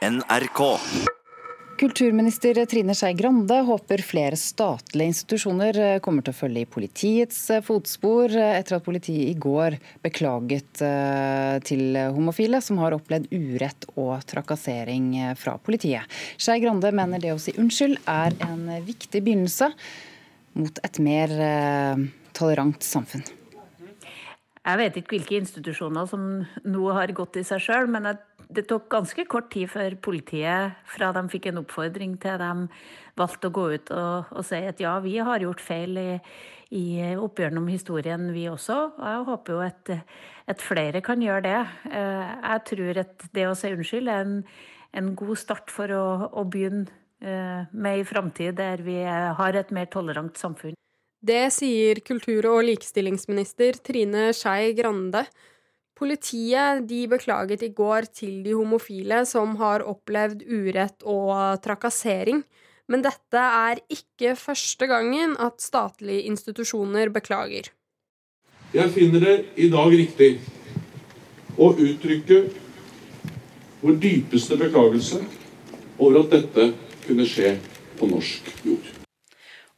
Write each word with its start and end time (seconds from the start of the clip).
NRK. 0.00 0.78
Kulturminister 1.78 2.66
Trine 2.66 2.94
Skei 2.96 3.12
Grande 3.14 3.58
håper 3.68 4.00
flere 4.04 4.36
statlige 4.36 5.12
institusjoner 5.12 6.00
kommer 6.00 6.24
til 6.24 6.32
å 6.32 6.38
følge 6.38 6.62
i 6.64 6.68
politiets 6.68 7.40
fotspor, 7.66 8.32
etter 8.32 8.78
at 8.78 8.86
politiet 8.86 9.28
i 9.28 9.34
går 9.36 9.76
beklaget 10.00 10.80
eh, 10.84 11.56
til 11.68 11.98
homofile 12.16 12.62
som 12.64 12.80
har 12.80 12.96
opplevd 12.96 13.28
urett 13.32 13.84
og 13.92 14.24
trakassering 14.28 15.34
fra 15.40 15.58
politiet. 15.60 16.08
Skei 16.40 16.62
Grande 16.64 16.92
mener 16.96 17.20
det 17.20 17.34
å 17.34 17.42
si 17.42 17.52
unnskyld 17.60 18.00
er 18.08 18.38
en 18.48 18.64
viktig 18.88 19.20
begynnelse 19.20 19.68
mot 20.56 20.80
et 20.84 21.02
mer 21.04 21.36
eh, 21.44 22.08
tolerant 22.40 22.80
samfunn. 22.88 23.28
Jeg 24.60 24.76
vet 24.76 24.96
ikke 25.00 25.16
hvilke 25.16 25.38
institusjoner 25.40 26.08
som 26.08 26.24
nå 26.68 26.90
har 26.92 27.12
gått 27.16 27.38
i 27.40 27.44
seg 27.48 27.62
sjøl, 27.64 27.86
men 27.88 28.08
det 28.54 28.66
tok 28.70 28.88
ganske 28.92 29.24
kort 29.30 29.50
tid 29.52 29.70
før 29.70 29.96
politiet, 30.02 30.78
fra 30.88 31.10
de 31.16 31.22
fikk 31.32 31.50
en 31.50 31.60
oppfordring 31.62 32.16
til 32.22 32.38
de 32.40 32.52
valgte 33.18 33.50
å 33.50 33.54
gå 33.54 33.66
ut 33.74 33.92
og, 33.94 34.32
og 34.32 34.46
si 34.46 34.60
at 34.66 34.80
ja, 34.82 34.96
vi 35.04 35.18
har 35.22 35.42
gjort 35.44 35.62
feil 35.62 35.98
i, 36.00 36.10
i 36.76 36.84
oppgjørene 37.14 37.62
om 37.62 37.70
historien, 37.70 38.30
vi 38.34 38.46
også. 38.50 38.78
Og 38.96 39.06
jeg 39.06 39.26
håper 39.28 39.56
jo 39.56 39.62
at, 39.66 39.92
at, 40.54 40.64
flere 40.64 41.02
kan 41.04 41.22
gjøre 41.22 41.44
det. 41.46 41.60
Eh, 41.90 42.34
jeg 42.46 42.64
tror 42.72 43.02
at 43.04 43.28
det 43.36 43.46
å 43.48 43.56
si 43.58 43.72
unnskyld 43.74 44.10
er 44.10 44.24
en, 44.24 44.36
en 44.96 45.12
god 45.18 45.40
start 45.40 45.72
for 45.74 45.92
å, 45.94 46.04
å 46.30 46.46
begynne 46.48 46.86
eh, 47.22 47.66
med 47.70 48.00
ei 48.00 48.06
framtid 48.08 48.58
der 48.60 48.84
vi 48.86 49.00
har 49.04 49.58
et 49.58 49.74
mer 49.74 49.90
tolerant 49.92 50.38
samfunn. 50.38 50.78
Det 51.20 51.50
sier 51.52 52.00
kultur- 52.00 52.48
og 52.48 52.62
likestillingsminister 52.64 53.76
Trine 53.84 54.30
Skei 54.32 54.72
Grande. 54.78 55.26
Politiet 56.00 56.86
de 56.88 57.02
beklaget 57.12 57.62
i 57.66 57.68
går 57.76 58.06
til 58.16 58.38
de 58.44 58.54
homofile 58.56 59.18
som 59.28 59.52
har 59.60 59.84
opplevd 59.84 60.46
urett 60.48 61.04
og 61.04 61.60
trakassering. 61.60 62.40
Men 62.88 63.04
dette 63.04 63.42
er 63.42 63.82
ikke 63.92 64.32
første 64.40 64.88
gangen 64.88 65.36
at 65.38 65.60
statlige 65.60 66.24
institusjoner 66.30 67.12
beklager. 67.12 67.68
Jeg 68.72 68.90
finner 68.94 69.20
det 69.20 69.36
i 69.60 69.68
dag 69.68 69.92
riktig 69.92 70.30
å 71.60 71.68
uttrykke 71.74 72.40
vår 73.82 74.00
dypeste 74.00 74.56
beklagelse 74.56 75.20
over 76.00 76.22
at 76.22 76.32
dette 76.32 76.70
kunne 77.04 77.28
skje 77.28 77.54
på 78.00 78.08
norsk 78.08 78.50
jord. 78.64 78.90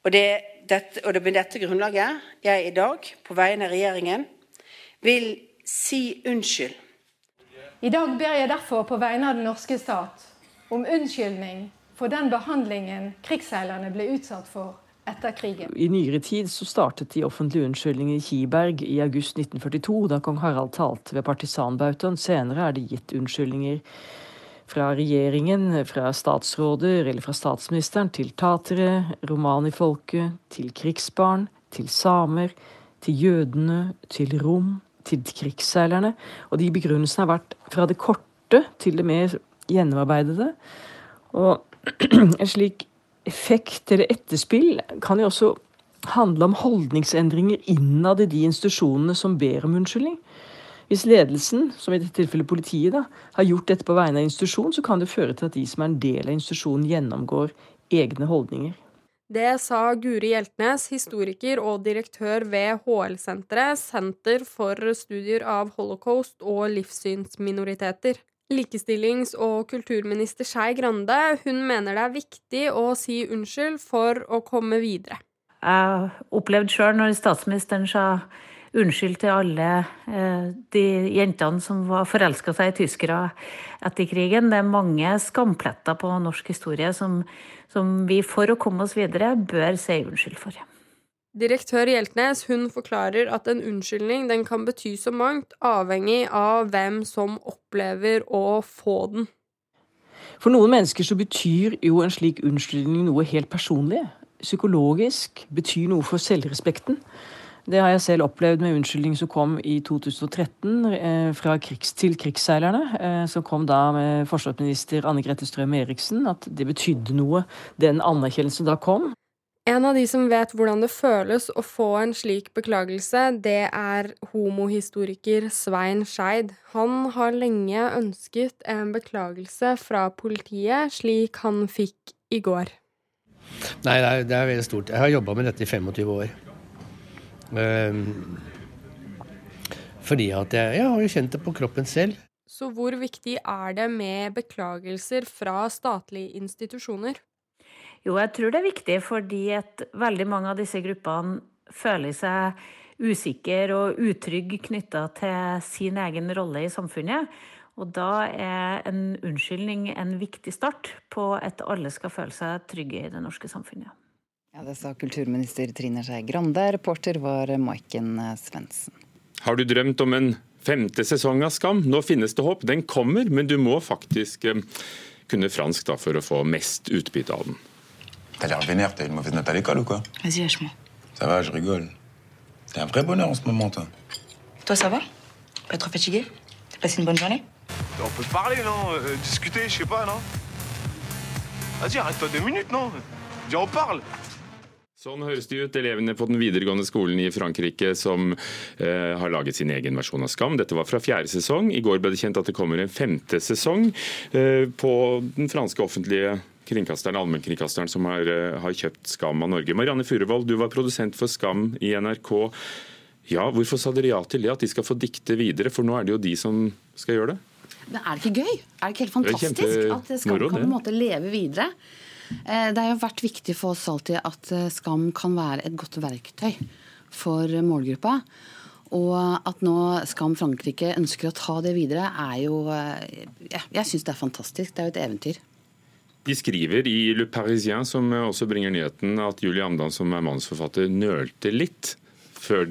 Og 0.07 0.15
det 0.15 0.27
dette, 0.69 1.03
og 1.05 1.15
det 1.15 1.23
med 1.25 1.37
dette 1.37 1.61
grunnlaget 1.63 2.23
jeg 2.45 2.67
i 2.69 2.75
dag, 2.75 3.09
på 3.27 3.35
vegne 3.37 3.67
av 3.67 3.75
regjeringen, 3.75 4.27
vil 5.03 5.27
si 5.73 6.23
unnskyld. 6.29 6.75
I 7.81 7.91
dag 7.91 8.19
ber 8.19 8.37
jeg 8.37 8.49
derfor 8.51 8.85
på 8.87 8.99
vegne 9.01 9.31
av 9.31 9.39
den 9.39 9.47
norske 9.49 9.79
stat 9.81 10.27
om 10.71 10.85
unnskyldning 10.85 11.71
for 11.99 12.13
den 12.13 12.29
behandlingen 12.31 13.13
krigsseilerne 13.25 13.89
ble 13.95 14.11
utsatt 14.15 14.49
for 14.49 14.77
etter 15.09 15.33
krigen. 15.35 15.73
I 15.75 15.89
nyere 15.91 16.21
tid 16.23 16.51
så 16.53 16.69
startet 16.69 17.17
de 17.17 17.25
offentlige 17.27 17.67
unnskyldningene 17.67 18.21
i 18.21 18.27
Kiberg 18.27 18.85
i 18.85 19.01
august 19.03 19.41
1942, 19.41 19.97
da 20.13 20.21
kong 20.23 20.39
Harald 20.45 20.77
talte 20.77 21.17
ved 21.17 21.27
partisanbautaen. 21.27 22.21
Senere 22.21 22.69
er 22.69 22.77
det 22.77 22.85
gitt 22.93 23.17
unnskyldninger 23.17 23.81
fra 24.71 24.93
regjeringen, 24.97 25.73
fra 25.89 26.13
statsråder 26.15 27.09
eller 27.09 27.25
fra 27.25 27.35
statsministeren 27.35 28.13
til 28.15 28.31
tatere, 28.39 29.17
romanifolket, 29.29 30.39
til 30.53 30.71
krigsbarn, 30.77 31.49
til 31.73 31.91
samer, 31.91 32.55
til 33.03 33.27
jødene, 33.27 33.83
til 34.13 34.39
rom, 34.39 34.77
til 35.09 35.23
krigsseilerne. 35.27 36.15
Og 36.51 36.61
de 36.61 36.71
begrunnelsene 36.75 37.27
har 37.27 37.35
vært 37.37 37.57
fra 37.73 37.87
det 37.89 37.99
korte 38.01 38.65
til 38.83 38.99
det 39.01 39.07
mer 39.09 39.37
gjennomarbeidede. 39.71 40.53
Og 41.33 41.63
en 42.41 42.49
slik 42.49 42.87
effekt 43.29 43.93
eller 43.95 44.11
etterspill 44.11 44.81
kan 45.03 45.21
jo 45.21 45.29
også 45.31 45.53
handle 46.17 46.49
om 46.49 46.57
holdningsendringer 46.59 47.63
innad 47.71 48.21
i 48.21 48.27
de 48.27 48.43
institusjonene 48.49 49.15
som 49.15 49.39
ber 49.39 49.67
om 49.67 49.77
unnskyldning. 49.79 50.19
Hvis 50.91 51.07
ledelsen, 51.09 51.71
som 51.79 51.95
i 51.95 52.01
dette 52.03 52.19
tilfellet 52.19 52.49
politiet, 52.51 52.93
da, 52.93 53.07
har 53.39 53.47
gjort 53.49 53.71
dette 53.71 53.87
på 53.89 53.95
vegne 53.97 54.21
av 54.21 54.27
institusjonen, 54.27 54.75
så 54.77 54.83
kan 54.85 55.01
det 55.01 55.09
føre 55.09 55.33
til 55.33 55.49
at 55.49 55.55
de 55.55 55.63
som 55.69 55.85
er 55.85 55.89
en 55.89 56.01
del 56.03 56.27
av 56.27 56.35
institusjonen, 56.35 56.89
gjennomgår 56.91 57.55
egne 58.03 58.29
holdninger. 58.29 58.75
Det 59.33 59.55
sa 59.63 59.95
Guri 59.97 60.35
Hjeltnes, 60.35 60.91
historiker 60.93 61.61
og 61.63 61.87
direktør 61.87 62.45
ved 62.53 62.83
HL-senteret, 62.85 63.79
Senter 63.81 64.43
for 64.45 64.77
studier 64.99 65.45
av 65.49 65.71
holocaust 65.79 66.43
og 66.43 66.67
livssynsminoriteter. 66.75 68.21
Likestillings- 68.53 69.33
og 69.39 69.71
kulturminister 69.71 70.45
Skei 70.45 70.75
Grande 70.77 71.17
hun 71.47 71.63
mener 71.65 71.97
det 71.97 72.05
er 72.05 72.17
viktig 72.19 72.65
å 72.77 72.91
si 72.99 73.23
unnskyld 73.25 73.81
for 73.81 74.21
å 74.29 74.43
komme 74.45 74.83
videre. 74.83 75.23
Jeg 75.63 76.11
opplevde 76.35 76.75
sjøl 76.75 76.99
når 76.99 77.17
statsministeren 77.17 77.89
sa 77.89 78.05
unnskyld 78.73 79.19
til 79.21 79.33
alle 79.33 79.69
eh, 80.09 80.51
de 80.73 80.85
jentene 81.13 81.61
som 81.61 81.85
var 81.91 82.09
forelska 82.09 82.55
seg 82.57 82.73
i 82.73 82.77
tyskere 82.83 83.23
etter 83.85 84.09
krigen. 84.09 84.51
Det 84.53 84.61
er 84.61 84.69
mange 84.69 85.15
skampletter 85.21 85.99
på 86.01 86.13
norsk 86.25 86.53
historie 86.55 86.93
som, 86.97 87.21
som 87.73 88.03
vi 88.09 88.23
for 88.25 88.53
å 88.53 88.59
komme 88.61 88.87
oss 88.87 88.97
videre 88.97 89.35
bør 89.37 89.77
si 89.81 90.01
unnskyld 90.07 90.39
for. 90.41 90.57
Direktør 91.33 91.89
Hjeltnes 91.89 92.45
hun 92.45 92.67
forklarer 92.73 93.31
at 93.33 93.47
en 93.49 93.63
unnskyldning 93.65 94.27
den 94.29 94.43
kan 94.45 94.67
bety 94.69 94.99
så 95.01 95.13
mangt, 95.17 95.55
avhengig 95.65 96.27
av 96.29 96.69
hvem 96.75 97.01
som 97.09 97.39
opplever 97.49 98.27
å 98.29 98.61
få 98.61 98.99
den. 99.15 99.31
For 100.43 100.53
noen 100.53 100.75
mennesker 100.75 101.07
så 101.07 101.17
betyr 101.17 101.79
jo 101.85 102.03
en 102.05 102.13
slik 102.13 102.43
unnskyldning 102.45 103.07
noe 103.09 103.25
helt 103.25 103.49
personlig. 103.49 104.03
Psykologisk. 104.43 105.47
Betyr 105.55 105.89
noe 105.93 106.05
for 106.05 106.21
selvrespekten. 106.21 106.99
Det 107.63 107.79
har 107.79 107.93
jeg 107.93 108.03
selv 108.03 108.27
opplevd 108.27 108.65
med 108.65 108.75
unnskyldning 108.81 109.15
som 109.19 109.29
kom 109.31 109.55
i 109.63 109.77
2013 109.87 110.87
eh, 110.97 111.31
fra 111.39 111.55
krigs, 111.63 111.93
til 111.95 112.17
krigsseilerne. 112.19 112.83
Eh, 112.99 113.25
som 113.31 113.45
kom 113.47 113.69
da 113.71 113.85
med 113.95 114.27
forsvarsminister 114.31 115.07
Anne 115.07 115.23
Grete 115.23 115.47
Strøm 115.47 115.75
Eriksen. 115.79 116.27
At 116.27 116.49
det 116.51 116.67
betydde 116.67 117.15
noe, 117.15 117.45
den 117.81 118.03
anerkjennelsen 118.03 118.67
da 118.67 118.75
kom. 118.75 119.13
En 119.71 119.85
av 119.87 119.95
de 119.95 120.03
som 120.11 120.25
vet 120.27 120.51
hvordan 120.59 120.81
det 120.83 120.91
føles 120.91 121.47
å 121.55 121.63
få 121.63 121.93
en 122.01 122.17
slik 122.19 122.49
beklagelse, 122.59 123.29
det 123.45 123.69
er 123.71 124.11
homohistoriker 124.33 125.47
Svein 125.55 126.03
Skeid. 126.03 126.51
Han 126.75 127.13
har 127.15 127.31
lenge 127.31 127.87
ønsket 127.95 128.67
en 128.67 128.91
beklagelse 128.91 129.77
fra 129.79 130.09
politiet, 130.11 130.91
slik 130.99 131.39
han 131.45 131.69
fikk 131.71 132.17
i 132.35 132.43
går. 132.43 132.75
Nei, 133.87 134.01
det 134.03 134.09
er, 134.09 134.27
det 134.27 134.35
er 134.35 134.51
veldig 134.51 134.67
stort. 134.67 134.91
Jeg 134.91 134.99
har 134.99 135.15
jobba 135.15 135.39
med 135.39 135.53
dette 135.53 135.63
i 135.63 135.71
25 135.71 136.11
år. 136.11 136.35
Ehm, 137.53 138.39
fordi 140.03 140.31
at 140.35 140.55
jeg, 140.57 140.79
jeg 140.79 140.89
har 140.89 141.03
jo 141.03 141.13
kjent 141.15 141.35
det 141.37 141.43
på 141.45 141.55
kroppen 141.57 141.89
selv. 141.89 142.19
Så 142.49 142.69
hvor 142.75 142.95
viktig 143.01 143.39
er 143.39 143.77
det 143.77 143.89
med 143.91 144.35
beklagelser 144.37 145.25
fra 145.29 145.65
statlige 145.73 146.37
institusjoner? 146.41 147.17
Jo, 148.03 148.19
jeg 148.19 148.33
tror 148.35 148.53
det 148.53 148.61
er 148.61 148.69
viktig 148.69 148.99
fordi 149.07 149.43
at 149.57 149.85
veldig 149.95 150.27
mange 150.29 150.51
av 150.51 150.59
disse 150.59 150.83
gruppene 150.85 151.41
føler 151.73 152.13
seg 152.17 152.59
usikre 153.03 153.73
og 153.75 154.03
utrygge 154.03 154.61
knytta 154.69 155.07
til 155.17 155.65
sin 155.65 155.99
egen 156.03 156.29
rolle 156.37 156.67
i 156.67 156.73
samfunnet. 156.73 157.31
Og 157.81 157.89
da 157.97 158.27
er 158.29 158.83
en 158.91 159.17
unnskyldning 159.25 159.89
en 159.95 160.19
viktig 160.21 160.53
start 160.53 160.93
på 161.15 161.33
at 161.39 161.65
alle 161.65 161.91
skal 161.95 162.13
føle 162.13 162.37
seg 162.37 162.67
trygge 162.69 163.07
i 163.07 163.13
det 163.13 163.23
norske 163.25 163.49
samfunnet. 163.49 164.02
Ja, 164.55 164.63
Det 164.63 164.75
sa 164.77 164.95
kulturminister 164.95 165.71
Trine 165.73 166.03
Skei 166.05 166.23
Grande. 166.23 166.73
Reporter 166.73 167.15
var 167.15 167.49
Maiken 167.59 168.21
Svendsen. 168.37 168.93
Har 169.41 169.57
du 169.57 169.65
drømt 169.65 170.01
om 170.05 170.13
en 170.15 170.35
femte 170.61 171.05
sesong 171.09 171.41
av 171.43 171.51
Skam? 171.51 171.81
Nå 171.89 172.03
finnes 172.05 172.35
det 172.37 172.45
håp. 172.45 172.67
Den 172.69 172.83
kommer, 172.83 173.25
men 173.33 173.47
du 173.49 173.57
må 173.59 173.79
faktisk 173.81 174.45
eh, 174.45 174.61
kunne 175.33 175.49
fransk 175.49 175.87
da, 175.89 175.97
for 175.97 176.19
å 176.21 176.23
få 176.23 176.43
mest 176.45 176.93
utbytte 176.93 177.33
av 177.33 177.47
den. 177.49 177.57
T'as 178.39 178.49
l'air 178.53 178.67
vénère, 178.69 178.95
t'as 178.95 179.07
une 179.07 179.15
mauvaise 179.17 179.33
note 179.33 179.49
à 179.49 179.55
l'école 179.55 179.79
ou 179.79 179.85
quoi 179.85 180.03
Vas-y, 180.23 180.43
lâche-moi. 180.43 180.71
Ça 181.15 181.27
va, 181.27 181.43
je 181.43 181.51
rigole. 181.51 181.89
T'es 182.75 182.81
un 182.81 182.87
vrai 182.87 183.03
bonheur 183.05 183.29
en 183.31 183.35
ce 183.35 183.43
moment, 183.47 183.71
toi. 183.71 183.87
Toi, 184.67 184.77
ça 184.77 184.89
va 184.89 185.01
Pas 185.69 185.79
trop 185.79 185.91
fatigué 185.91 186.25
T'as 186.71 186.79
passé 186.79 187.01
une 187.01 187.07
bonne 187.07 187.17
journée 187.17 187.43
On 188.05 188.09
peut 188.11 188.29
parler, 188.31 188.57
non 188.65 188.93
euh, 188.93 189.17
Discuter, 189.23 189.69
je 189.69 189.79
sais 189.79 189.87
pas, 189.87 190.05
non 190.07 190.21
Vas-y, 191.81 191.99
arrête-toi 191.99 192.29
deux 192.29 192.41
minutes, 192.41 192.71
non 192.71 192.91
Viens, 193.49 193.61
on 193.61 193.67
parle 193.67 194.01
Sånn 195.03 195.25
høres 195.27 195.49
det 195.51 195.57
ut, 195.59 195.77
elevene 195.81 196.13
på 196.15 196.29
den 196.31 196.39
videregående 196.39 196.85
skolen 196.87 197.19
i 197.19 197.31
Frankrike 197.35 197.89
som 197.99 198.37
eh, 198.37 199.15
har 199.19 199.33
laget 199.35 199.57
sin 199.59 199.73
egen 199.75 199.97
versjon 199.99 200.23
av 200.23 200.29
Skam. 200.31 200.55
Dette 200.61 200.77
var 200.79 200.87
fra 200.87 201.01
fjerde 201.03 201.27
sesong. 201.27 201.73
I 201.75 201.81
går 201.83 201.99
ble 201.99 202.13
det 202.13 202.21
kjent 202.21 202.37
at 202.39 202.47
det 202.47 202.55
kommer 202.55 202.79
en 202.79 202.93
femte 202.93 203.41
sesong 203.43 203.89
eh, 204.31 204.69
på 204.79 204.93
den 205.35 205.51
franske 205.51 205.83
offentlige 205.83 206.37
kringkasteren, 206.71 207.19
allmennkringkasteren 207.19 207.91
som 207.91 208.07
har, 208.07 208.31
eh, 208.31 208.61
har, 208.63 208.77
kjøpt 208.79 209.11
Skam 209.11 209.43
av 209.43 209.51
Norge. 209.51 209.75
Marianne 209.75 210.07
Furuvold, 210.07 210.47
du 210.47 210.55
var 210.61 210.71
produsent 210.71 211.19
for 211.19 211.27
Skam 211.27 211.73
i 211.83 211.91
NRK. 211.99 212.31
Ja, 213.33 213.49
Hvorfor 213.51 213.83
sa 213.83 213.91
dere 213.97 214.13
ja 214.13 214.23
til 214.23 214.47
det, 214.47 214.53
at 214.55 214.63
de 214.63 214.71
skal 214.71 214.87
få 214.87 214.95
dikte 214.95 215.35
videre? 215.41 215.75
For 215.75 215.83
nå 215.83 215.99
er 215.99 216.07
det 216.07 216.15
jo 216.15 216.21
de 216.29 216.37
som 216.39 216.63
skal 216.95 217.19
gjøre 217.19 217.35
det? 217.35 217.41
Men 217.89 217.99
er 218.05 218.15
det 218.15 218.23
ikke 218.23 218.47
gøy? 218.47 218.55
Er 218.55 218.87
det 218.87 218.95
ikke 218.95 219.07
helt 219.09 219.19
fantastisk 219.19 219.99
at 219.99 220.15
Skam 220.15 220.39
kan 220.47 220.61
på 220.61 220.63
en 220.63 220.75
måte 220.77 220.95
leve 220.95 221.35
videre? 221.35 221.73
Eh, 222.45 222.71
det 222.73 222.81
har 222.81 222.91
jo 222.93 223.03
vært 223.03 223.23
viktig 223.25 223.55
for 223.59 223.77
oss 223.77 223.85
alltid 223.91 224.21
at 224.23 224.53
eh, 224.55 224.71
Skam 224.73 225.11
kan 225.17 225.37
være 225.39 225.67
et 225.69 225.79
godt 225.79 226.01
verktøy 226.03 226.53
for 227.13 227.51
målgruppa. 227.67 228.19
Og 228.93 229.15
at 229.49 229.63
nå 229.65 229.77
Skam 230.09 230.37
Frankrike 230.37 230.93
ønsker 230.99 231.31
å 231.31 231.37
ta 231.37 231.61
det 231.65 231.73
videre, 231.77 232.11
er 232.11 232.43
jo 232.45 232.67
eh, 232.73 233.25
Jeg, 233.49 233.65
jeg 233.79 233.89
syns 233.89 234.07
det 234.09 234.15
er 234.15 234.21
fantastisk. 234.21 234.75
Det 234.75 234.85
er 234.85 234.91
jo 234.91 234.95
et 234.95 235.03
eventyr. 235.07 235.41
De 236.23 236.37
skriver 236.39 236.87
i 236.87 236.99
Le 237.19 237.27
Parisien, 237.27 237.83
som 237.89 238.13
også 238.15 238.47
bringer 238.47 238.71
nyheten, 238.71 239.17
at 239.19 239.43
Julie 239.43 239.65
Amdan, 239.65 239.91
som 239.91 240.13
er 240.15 240.23
manusforfatter, 240.23 240.87
nølte 240.87 241.51
litt 241.51 241.97
før 242.43 242.69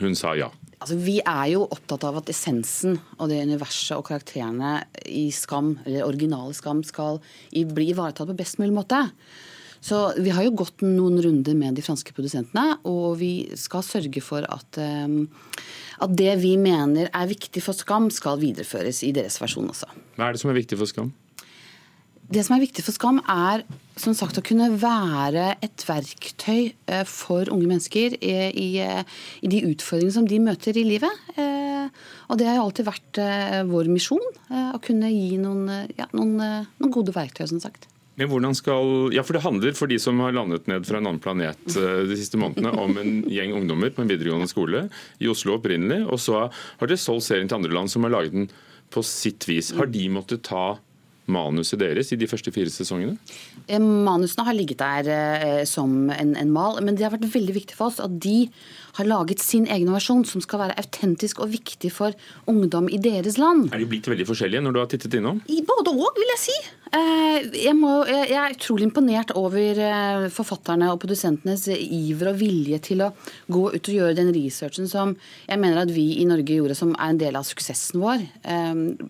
hun 0.00 0.16
sa 0.16 0.32
ja. 0.38 0.48
Altså, 0.84 0.98
vi 1.00 1.16
er 1.24 1.46
jo 1.54 1.62
opptatt 1.72 2.02
av 2.04 2.18
at 2.20 2.28
essensen 2.28 2.98
og 3.16 3.30
det 3.30 3.38
universet 3.40 3.96
og 3.96 4.04
karakterene 4.04 4.82
i 5.08 5.30
Skam, 5.32 5.78
eller 5.86 6.04
originale 6.04 6.52
Skam, 6.52 6.82
skal 6.84 7.22
bli 7.48 7.86
ivaretatt 7.94 8.28
på 8.28 8.36
best 8.36 8.60
mulig 8.60 8.74
måte. 8.76 8.98
Så 9.80 10.02
vi 10.20 10.34
har 10.36 10.44
jo 10.44 10.52
gått 10.60 10.84
noen 10.84 11.16
runder 11.24 11.56
med 11.56 11.78
de 11.78 11.84
franske 11.84 12.12
produsentene, 12.12 12.82
og 12.84 13.16
vi 13.22 13.32
skal 13.56 13.84
sørge 13.84 14.20
for 14.24 14.44
at, 14.44 14.76
um, 14.76 15.24
at 16.04 16.12
det 16.20 16.36
vi 16.44 16.52
mener 16.60 17.08
er 17.08 17.32
viktig 17.32 17.64
for 17.64 17.76
Skam, 17.76 18.12
skal 18.12 18.36
videreføres 18.44 19.00
i 19.08 19.14
deres 19.16 19.40
versjon 19.40 19.72
også. 19.72 19.88
Hva 20.18 20.28
er 20.28 20.36
det 20.36 20.44
som 20.44 20.52
er 20.52 20.60
viktig 20.60 20.80
for 20.84 20.92
Skam? 20.92 21.14
Det 22.24 22.40
som 22.40 22.54
er 22.56 22.62
viktig 22.64 22.82
for 22.86 22.96
Skam, 22.96 23.18
er 23.28 23.64
som 24.00 24.14
sagt 24.16 24.38
å 24.40 24.44
kunne 24.44 24.70
være 24.80 25.54
et 25.62 25.84
verktøy 25.86 26.72
eh, 26.72 27.04
for 27.06 27.50
unge 27.52 27.68
mennesker 27.68 28.16
i, 28.16 28.34
i, 28.48 28.68
i 29.44 29.50
de 29.50 29.60
utfordringene 29.68 30.14
som 30.16 30.28
de 30.28 30.40
møter 30.42 30.78
i 30.80 30.86
livet. 30.88 31.24
Eh, 31.36 31.90
og 32.32 32.40
det 32.40 32.48
har 32.48 32.56
jo 32.56 32.64
alltid 32.64 32.88
vært 32.88 33.20
eh, 33.22 33.58
vår 33.68 33.90
misjon, 33.92 34.24
å 34.50 34.80
kunne 34.82 35.10
gi 35.12 35.36
noen, 35.40 35.68
ja, 35.98 36.08
noen, 36.16 36.38
noen 36.80 36.94
gode 36.94 37.12
verktøy, 37.14 37.44
som 37.50 37.60
sagt. 37.62 37.90
Men 38.16 38.30
hvordan 38.30 38.54
skal, 38.54 39.10
ja 39.12 39.24
for 39.26 39.34
Det 39.34 39.42
handler 39.42 39.74
for 39.76 39.90
de 39.90 39.98
som 39.98 40.20
har 40.22 40.34
landet 40.36 40.68
ned 40.70 40.86
fra 40.86 41.00
en 41.00 41.08
annen 41.10 41.22
planet 41.22 41.58
de 41.66 42.16
siste 42.18 42.38
månedene, 42.38 42.70
om 42.78 42.94
en 43.02 43.16
gjeng 43.26 43.56
ungdommer 43.58 43.90
på 43.90 44.04
en 44.04 44.10
videregående 44.10 44.48
skole 44.50 44.84
i 45.18 45.28
Oslo 45.30 45.58
opprinnelig. 45.58 46.04
Og 46.06 46.22
så 46.22 46.44
har 46.46 46.86
dere 46.86 47.00
solgt 47.00 47.26
serien 47.26 47.50
til 47.50 47.58
andre 47.58 47.74
land 47.74 47.90
som 47.90 48.06
har 48.06 48.14
laget 48.14 48.36
den 48.36 48.48
på 48.94 49.02
sitt 49.06 49.48
vis. 49.50 49.72
Har 49.74 49.90
de 49.90 50.06
måttet 50.14 50.46
ta 50.46 50.76
manuset 51.30 51.80
deres 51.80 52.12
i 52.12 52.18
de 52.20 52.28
første 52.28 52.52
fire 52.54 52.72
sesongene? 52.72 53.16
Eh, 53.66 53.80
manusene 53.80 54.44
har 54.46 54.56
ligget 54.56 54.82
der 54.82 55.08
eh, 55.08 55.64
som 55.68 56.10
en, 56.12 56.34
en, 56.36 56.52
mal, 56.52 56.80
men 56.84 56.98
det 56.98 57.06
har 57.06 57.14
vært 57.14 57.30
veldig 57.32 57.56
viktig 57.56 57.78
for 57.78 57.90
oss 57.90 58.02
at 58.02 58.18
de 58.20 58.48
har 58.98 59.08
laget 59.08 59.42
sin 59.42 59.66
egen 59.66 59.90
versjon, 59.90 60.22
som 60.28 60.42
skal 60.44 60.66
være 60.66 60.78
autentisk 60.78 61.40
og 61.42 61.50
viktig 61.54 61.90
for 61.90 62.14
ungdom 62.50 62.86
i 62.92 63.00
deres 63.02 63.40
land. 63.40 63.72
Er 63.72 63.82
de 63.82 63.90
blitt 63.90 64.06
veldig 64.10 64.28
forskjellige 64.28 64.62
når 64.62 64.74
du 64.76 64.80
har 64.82 64.90
tittet 64.92 65.18
innom? 65.18 65.40
I 65.50 65.64
både 65.66 65.94
òg, 65.96 66.20
vil 66.20 66.30
jeg 66.36 66.42
si. 66.44 66.56
Eh, 66.94 67.48
jeg, 67.64 67.74
må, 67.74 67.96
jeg, 68.06 68.36
er 68.38 68.54
utrolig 68.54 68.86
imponert 68.86 69.32
over 69.40 69.80
forfatterne 70.30 70.92
og 70.92 71.00
produsentenes 71.02 71.66
iver 71.72 72.30
og 72.30 72.38
vilje 72.38 72.78
til 72.90 73.02
å 73.02 73.10
gå 73.50 73.64
ut 73.72 73.90
og 73.90 73.96
gjøre 73.96 74.18
den 74.20 74.30
researchen 74.36 74.86
som 74.90 75.16
jeg 75.48 75.58
mener 75.58 75.82
at 75.82 75.90
vi 75.90 76.20
i 76.20 76.28
Norge 76.28 76.60
gjorde, 76.60 76.78
som 76.78 76.94
er 76.94 77.10
en 77.10 77.18
del 77.18 77.40
av 77.40 77.48
suksessen 77.48 77.98
vår 78.02 78.22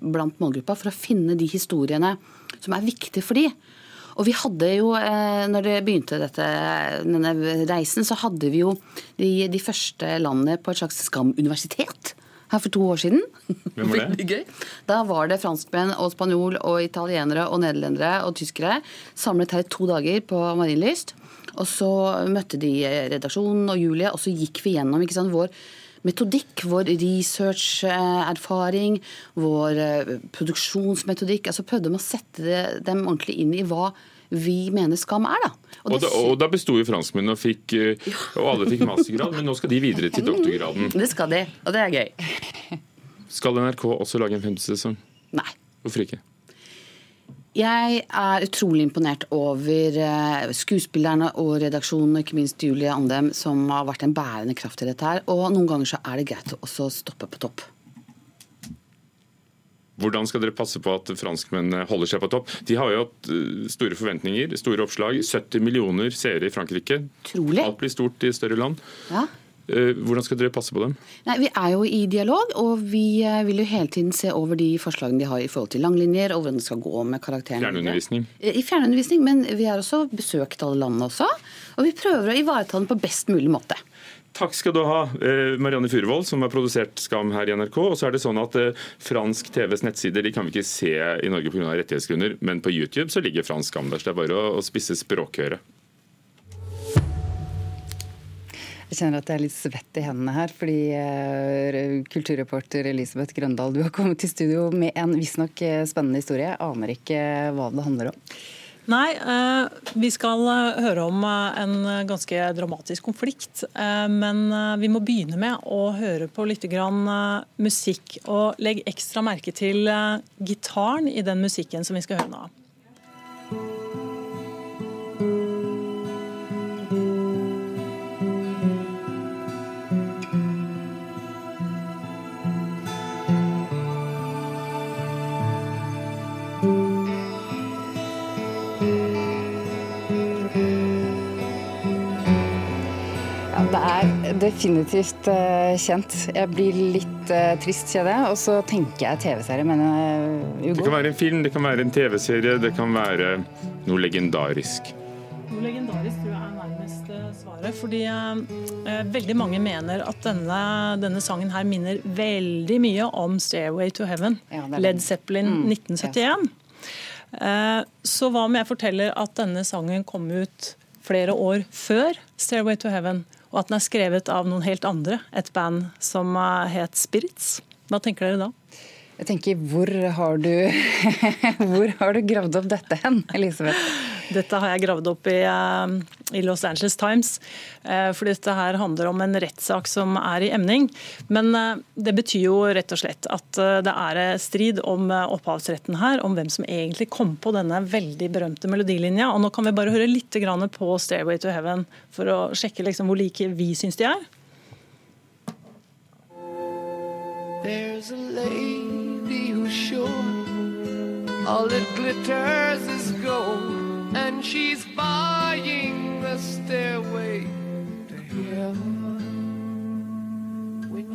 blant 0.01 0.41
målgruppa, 0.41 0.79
for 0.79 0.89
å 0.89 0.97
finne 0.97 1.37
de 1.37 1.49
historiene 1.51 2.04
som 2.61 2.77
er 2.77 2.87
viktig 2.87 3.23
for 3.25 3.39
de. 3.39 3.49
Og 4.15 4.29
vi 4.29 4.35
hadde 4.37 4.69
jo, 4.77 4.93
eh, 4.95 5.45
når 5.51 5.67
det 5.67 5.79
begynte 5.87 6.21
dette, 6.23 6.45
denne 7.03 7.33
reisen, 7.67 8.07
så 8.07 8.19
hadde 8.21 8.51
vi 8.53 8.63
jo 8.63 8.77
de, 9.19 9.49
de 9.51 9.63
første 9.63 10.19
landene 10.23 10.59
på 10.63 10.71
et 10.71 10.83
slags 10.83 11.01
Skam-universitet 11.09 12.15
her 12.53 12.63
for 12.63 12.71
to 12.71 12.85
år 12.93 13.01
siden. 13.03 13.25
Hvem 13.75 13.91
var 13.91 14.15
det? 14.15 14.27
Gøy. 14.31 14.45
Da 14.87 15.01
var 15.09 15.31
det 15.31 15.41
franskmenn 15.43 15.95
og 15.97 16.13
spanjol 16.15 16.59
og 16.61 16.83
italienere 16.85 17.49
og 17.51 17.63
nederlendere 17.65 18.23
og 18.29 18.37
tyskere 18.39 18.81
samlet 19.19 19.57
her 19.57 19.65
i 19.65 19.71
to 19.75 19.89
dager 19.91 20.23
på 20.29 20.43
Marienlyst. 20.61 21.17
Og 21.55 21.67
så 21.71 21.91
møtte 22.31 22.59
de 22.61 22.73
redaksjonen 23.13 23.69
og 23.71 23.79
Julie, 23.79 24.11
og 24.11 24.19
så 24.21 24.33
gikk 24.35 24.63
vi 24.65 24.77
gjennom 24.77 25.03
ikke 25.05 25.17
sant, 25.17 25.35
vår 25.35 25.51
metodikk, 26.05 26.65
vår 26.69 26.91
researcherfaring, 27.01 28.99
vår 29.41 29.81
eh, 29.85 30.17
produksjonsmetodikk. 30.35 31.49
altså 31.51 31.65
Prøvde 31.67 31.91
de 31.91 31.99
å 31.99 32.03
sette 32.03 32.67
dem 32.85 33.07
ordentlig 33.07 33.39
inn 33.45 33.55
i 33.57 33.65
hva 33.67 33.93
vi 34.35 34.71
mener 34.75 34.99
skam 34.99 35.27
er. 35.29 35.41
da. 35.45 35.51
Og, 35.85 35.97
og 35.97 36.01
da, 36.03 36.11
og 36.21 36.37
da 36.41 36.49
besto 36.53 36.77
jo 36.79 36.87
franskmennene 36.89 37.37
og, 37.37 37.41
fikk, 37.41 37.77
eh, 37.79 38.13
og 38.41 38.53
alle 38.55 38.69
fikk 38.73 38.87
mastergrad, 38.89 39.37
men 39.37 39.49
nå 39.49 39.57
skal 39.59 39.73
de 39.73 39.81
videre 39.85 40.13
til 40.15 40.27
doktorgraden. 40.27 40.93
Det 40.95 41.11
skal 41.11 41.33
de, 41.33 41.43
og 41.65 41.77
det 41.77 41.83
er 41.85 41.97
gøy. 41.99 42.79
Skal 43.35 43.59
NRK 43.59 43.85
også 43.97 44.21
lage 44.23 44.39
en 44.39 44.45
femte 44.45 44.63
sesong? 44.63 44.97
Nei. 45.35 45.51
Hvorfor 45.85 46.05
ikke? 46.05 46.21
Jeg 47.55 48.01
er 48.03 48.43
utrolig 48.43 48.83
imponert 48.89 49.29
over 49.35 49.99
eh, 50.03 50.49
skuespillerne 50.59 51.29
og 51.39 51.61
redaksjonen, 51.63 52.17
ikke 52.19 52.35
minst 52.35 52.63
Julie 52.67 52.91
Andem, 52.91 53.29
som 53.37 53.61
har 53.71 53.87
vært 53.87 54.03
en 54.03 54.15
bærende 54.17 54.57
kraft 54.59 54.83
i 54.83 54.89
dette 54.89 55.07
her. 55.07 55.23
Og 55.31 55.47
noen 55.55 55.69
ganger 55.71 55.93
så 55.93 56.01
er 56.03 56.19
det 56.19 56.27
greit 56.33 56.51
å 56.51 56.59
også 56.67 56.89
stoppe 56.91 57.31
på 57.31 57.45
topp. 57.47 57.63
Hvordan 60.03 60.27
skal 60.27 60.43
dere 60.43 60.57
passe 60.59 60.81
på 60.83 60.97
at 60.99 61.13
franskmennene 61.15 61.85
holder 61.87 62.11
seg 62.11 62.25
på 62.25 62.33
topp? 62.33 62.51
De 62.67 62.75
har 62.81 62.91
jo 62.91 63.05
hatt 63.05 63.31
eh, 63.31 63.71
store 63.71 64.01
forventninger, 64.03 64.59
store 64.59 64.83
oppslag. 64.89 65.23
70 65.23 65.63
millioner 65.63 66.11
seere 66.11 66.51
i 66.51 66.55
Frankrike. 66.55 67.05
Trolig. 67.31 67.63
Alt 67.63 67.79
blir 67.85 67.95
stort 67.95 68.27
i 68.27 68.35
større 68.35 68.59
land. 68.59 68.83
Ja. 69.15 69.29
Eh, 69.65 69.95
hvordan 69.97 70.25
skal 70.25 70.37
dere 70.37 70.53
passe 70.53 70.75
på 70.77 70.83
dem? 70.83 70.93
Nei, 71.25 71.39
Vi 71.41 71.49
er 71.49 71.71
jo 71.73 71.85
i 71.89 72.03
dialog, 72.11 72.53
og 72.61 72.83
vi 72.85 73.23
eh, 73.25 73.41
vil 73.49 73.63
jo 73.63 73.69
hele 73.71 73.89
tiden 73.89 74.13
se 74.13 74.33
over 74.33 74.59
de 74.61 74.75
forslagene 74.81 75.23
de 75.23 75.29
har 75.31 75.41
i 75.41 75.49
forhold 75.49 75.73
til 75.73 75.85
langlinjer, 75.85 76.35
og 76.35 76.45
hvordan 76.45 76.61
det 76.61 76.67
skal 76.67 76.83
gå 76.85 77.05
med 77.09 77.23
karakterene. 77.25 77.65
Fjernundervisning? 77.65 78.27
Eh, 78.41 78.59
I 78.61 78.65
fjernundervisning, 78.67 79.25
men 79.25 79.43
vi 79.57 79.65
har 79.69 79.81
også 79.81 80.05
besøkt 80.13 80.63
alle 80.67 80.83
landene 80.85 81.09
også. 81.09 81.29
Og 81.79 81.89
vi 81.89 81.97
prøver 81.97 82.29
å 82.29 82.39
ivareta 82.43 82.77
den 82.77 82.91
på 82.91 83.01
best 83.01 83.33
mulig 83.33 83.49
måte. 83.53 83.79
Takk 84.35 84.51
skal 84.59 84.75
du 84.75 84.81
ha, 84.83 85.05
Marianne 85.63 85.87
Furuvold, 85.87 86.25
som 86.27 86.43
har 86.43 86.51
produsert 86.51 86.99
Skam 86.99 87.31
her 87.31 87.47
i 87.47 87.55
NRK. 87.55 87.77
Og 87.79 87.95
så 87.95 88.09
er 88.09 88.17
det 88.17 88.21
sånn 88.25 88.41
at 88.43 88.57
Fransk 88.99 89.53
TVs 89.55 89.85
nettsider 89.87 90.27
de 90.27 90.33
kan 90.35 90.49
vi 90.49 90.57
ikke 90.57 90.67
se 90.67 90.91
i 90.91 91.31
Norge 91.31 91.53
pga. 91.55 91.71
rettighetsgrunner, 91.79 92.35
men 92.43 92.59
på 92.59 92.75
YouTube 92.75 93.15
så 93.15 93.23
ligger 93.23 93.47
fransk 93.47 93.71
Skam 93.71 93.95
der. 93.95 94.03
Så 94.03 94.11
det 94.11 94.17
er 94.17 94.19
bare 94.25 94.43
å 94.59 94.65
spisse 94.67 94.99
språkøret. 94.99 95.63
Jeg 98.91 98.99
kjenner 98.99 99.23
at 99.23 99.31
jeg 99.31 99.39
er 99.39 99.43
litt 99.43 99.55
svett 99.55 99.99
i 100.01 100.05
hendene 100.05 100.35
her, 100.37 100.53
fordi 100.55 100.81
uh, 100.95 102.03
kulturreporter 102.13 102.87
Elisabeth 102.91 103.35
Grøndal, 103.37 103.73
du 103.75 103.81
har 103.85 103.95
kommet 103.95 104.21
til 104.23 104.31
studio 104.31 104.69
med 104.75 104.93
en 104.99 105.15
visstnok 105.17 105.63
eh, 105.65 105.81
spennende 105.89 106.21
historie. 106.21 106.53
Jeg 106.53 106.61
aner 106.63 106.93
ikke 106.93 107.23
hva 107.57 107.71
det 107.73 107.87
handler 107.87 108.13
om. 108.13 108.21
Nei, 108.93 109.15
uh, 109.17 109.65
vi 109.97 110.11
skal 110.13 110.45
høre 110.85 111.07
om 111.09 111.25
en 111.25 111.77
ganske 112.09 112.51
dramatisk 112.59 113.07
konflikt. 113.09 113.65
Men 113.75 114.43
vi 114.83 114.91
må 114.93 115.01
begynne 115.01 115.41
med 115.41 115.65
å 115.65 115.87
høre 115.97 116.29
på 116.29 116.45
litt 116.45 116.67
musikk. 117.57 118.19
Og 118.29 118.61
legg 118.61 118.85
ekstra 118.85 119.25
merke 119.25 119.57
til 119.57 119.89
gitaren 120.37 121.09
i 121.09 121.25
den 121.25 121.41
musikken 121.41 121.89
som 121.89 121.97
vi 121.97 122.05
skal 122.05 122.21
høre 122.21 122.35
nå. 122.35 122.45
Definitivt 144.55 145.29
uh, 145.29 145.75
kjent. 145.81 146.15
Jeg 146.35 146.51
blir 146.53 146.77
litt 146.97 147.33
uh, 147.33 147.55
trist, 147.63 147.91
kjenner 147.93 148.15
jeg. 148.15 148.33
Og 148.33 148.39
så 148.41 148.59
tenker 148.69 149.07
jeg 149.09 149.23
TV-serie, 149.25 149.67
men 149.67 149.83
uh, 149.83 150.75
Det 150.75 150.85
kan 150.85 150.95
være 150.95 151.11
en 151.11 151.19
film, 151.19 151.43
det 151.45 151.55
kan 151.55 151.67
være 151.67 151.85
en 151.85 151.95
TV-serie, 151.95 152.59
det 152.63 152.75
kan 152.79 152.95
være 152.95 153.37
noe 153.89 153.99
legendarisk. 154.03 154.95
Noe 155.51 155.65
legendarisk 155.65 156.23
tror 156.23 156.33
jeg 156.33 156.41
er 156.41 156.55
nærmest 156.61 157.13
svaret. 157.41 157.71
Fordi 157.79 158.03
veldig 159.15 159.37
mange 159.39 159.61
mener 159.63 160.05
at 160.05 160.19
denne, 160.25 160.61
denne, 161.03 161.23
sangen 161.25 161.53
her 161.55 161.67
minner 161.69 162.01
veldig 162.05 162.81
mye 162.83 163.09
om 163.09 163.39
'Stairway 163.41 163.93
to 163.95 164.09
Heaven'. 164.09 164.39
Ja, 164.53 164.67
Led 164.79 165.01
Zeppelin 165.03 165.65
mm, 165.65 165.73
1971. 165.73 166.49
Yes. 167.35 167.89
Så 168.07 168.29
hva 168.31 168.45
om 168.47 168.55
jeg 168.55 168.69
forteller 168.69 169.15
at 169.19 169.33
denne 169.35 169.65
sangen 169.67 170.05
kom 170.07 170.29
ut 170.31 170.75
flere 171.05 171.33
år 171.33 171.65
før 171.73 172.21
'Stairway 172.37 172.77
to 172.81 172.93
Heaven'? 172.93 173.25
Og 173.55 173.61
at 173.63 173.71
den 173.71 173.79
er 173.79 173.85
skrevet 173.87 174.31
av 174.35 174.49
noen 174.51 174.65
helt 174.67 174.85
andre, 174.89 175.21
et 175.31 175.53
band 175.55 175.87
som 176.03 176.35
het 176.35 176.99
Spirits. 176.99 177.61
Hva 177.87 178.01
tenker 178.03 178.27
dere 178.27 178.49
da? 178.49 178.81
Jeg 179.15 179.29
tenker, 179.29 179.61
hvor 179.71 179.87
har 180.17 180.41
du, 180.43 180.51
hvor 181.71 181.93
har 182.01 182.17
du 182.17 182.25
gravd 182.27 182.59
opp 182.59 182.67
dette 182.73 182.99
hen, 183.05 183.23
Elisabeth? 183.39 184.14
Dette 184.33 184.61
har 184.61 184.73
jeg 184.73 184.85
gravd 184.87 185.11
opp 185.11 185.29
i, 185.29 185.41
eh, 185.45 186.39
i 186.39 186.43
Los 186.43 186.65
Angeles 186.65 186.97
Times. 186.97 187.41
Eh, 187.85 188.13
for 188.13 188.25
dette 188.25 188.55
her 188.57 188.79
handler 188.81 189.11
om 189.11 189.21
en 189.21 189.35
rettssak 189.41 189.89
som 189.91 190.17
er 190.17 190.47
i 190.47 190.51
emning. 190.51 190.89
Men 191.29 191.53
det 191.95 192.15
betyr 192.17 192.47
jo 192.47 192.57
rett 192.65 192.93
og 192.93 193.01
slett 193.01 193.29
at 193.31 193.61
det 193.85 193.93
er 193.93 194.39
strid 194.39 194.81
om 194.85 195.11
opphavsretten 195.11 195.99
her, 196.01 196.23
om 196.25 196.35
hvem 196.37 196.51
som 196.51 196.65
egentlig 196.65 197.11
kom 197.11 197.37
på 197.37 197.53
denne 197.55 197.83
veldig 197.85 198.31
berømte 198.33 198.71
melodilinja. 198.71 199.31
Og 199.35 199.43
nå 199.43 199.53
kan 199.53 199.65
vi 199.69 199.77
bare 199.77 199.93
høre 199.95 200.09
litt 200.11 200.31
på 200.35 200.99
'Stairway 200.99 201.39
to 201.39 201.49
Heaven' 201.49 201.87
for 202.11 202.25
å 202.27 202.51
sjekke 202.51 202.85
liksom 202.85 203.07
hvor 203.07 203.19
like 203.19 203.47
vi 203.55 203.75
syns 203.75 203.97
de 203.97 204.05
er. 204.05 204.25
There's 207.65 208.11
a 208.11 208.17
lady 208.17 209.53
who's 209.53 209.73
sure 209.73 210.45
all 211.47 211.67
that 211.69 211.87
glitters 211.97 212.83
is 212.89 213.13
gold, 213.13 213.24
she's 214.45 214.85
buying 214.97 216.21
the 216.21 216.37
stairway 216.39 217.47
to 218.09 218.15
heaven. 218.15 219.01